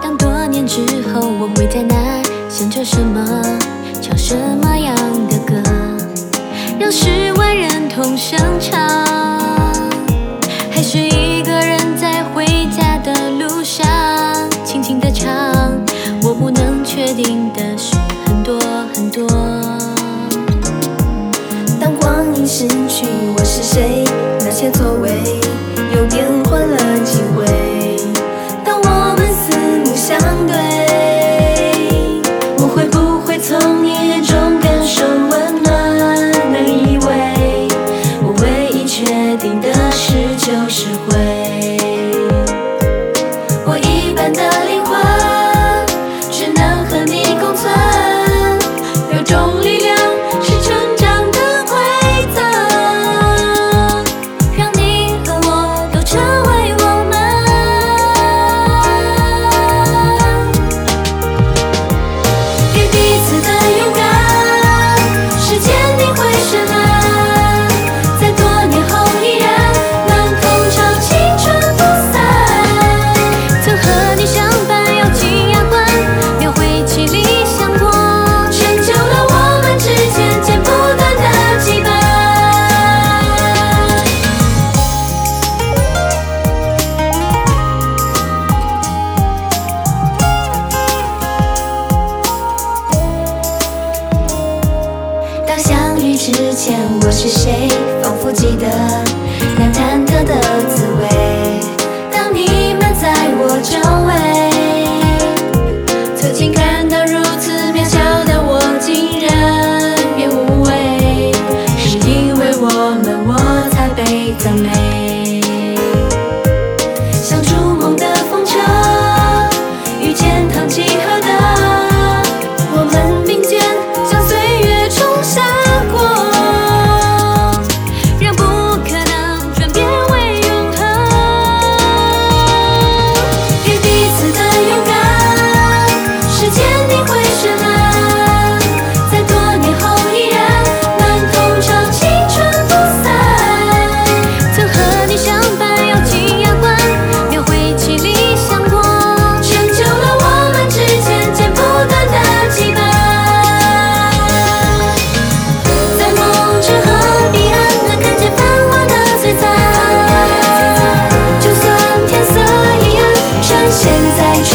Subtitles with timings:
[0.00, 1.94] 当多年之后我会在哪，
[2.48, 3.42] 想着什么，
[4.00, 4.94] 唱什么样
[5.28, 5.54] 的歌，
[6.82, 8.76] 让十万人同声唱，
[10.68, 11.31] 还是一
[96.16, 97.68] 之前我是谁？
[98.02, 98.66] 仿佛记得
[99.58, 100.34] 那忐忑的
[100.68, 101.08] 滋味。
[102.12, 104.12] 当你们在我周围，
[106.14, 111.32] 曾经看到如此渺小的我，竟然也无畏。
[111.78, 112.68] 是因为我
[113.02, 113.34] 们，我
[113.70, 115.40] 才被赞美。
[117.12, 118.58] 像逐梦的风车，
[120.00, 121.31] 遇见唐吉诃德。
[163.72, 164.51] 现在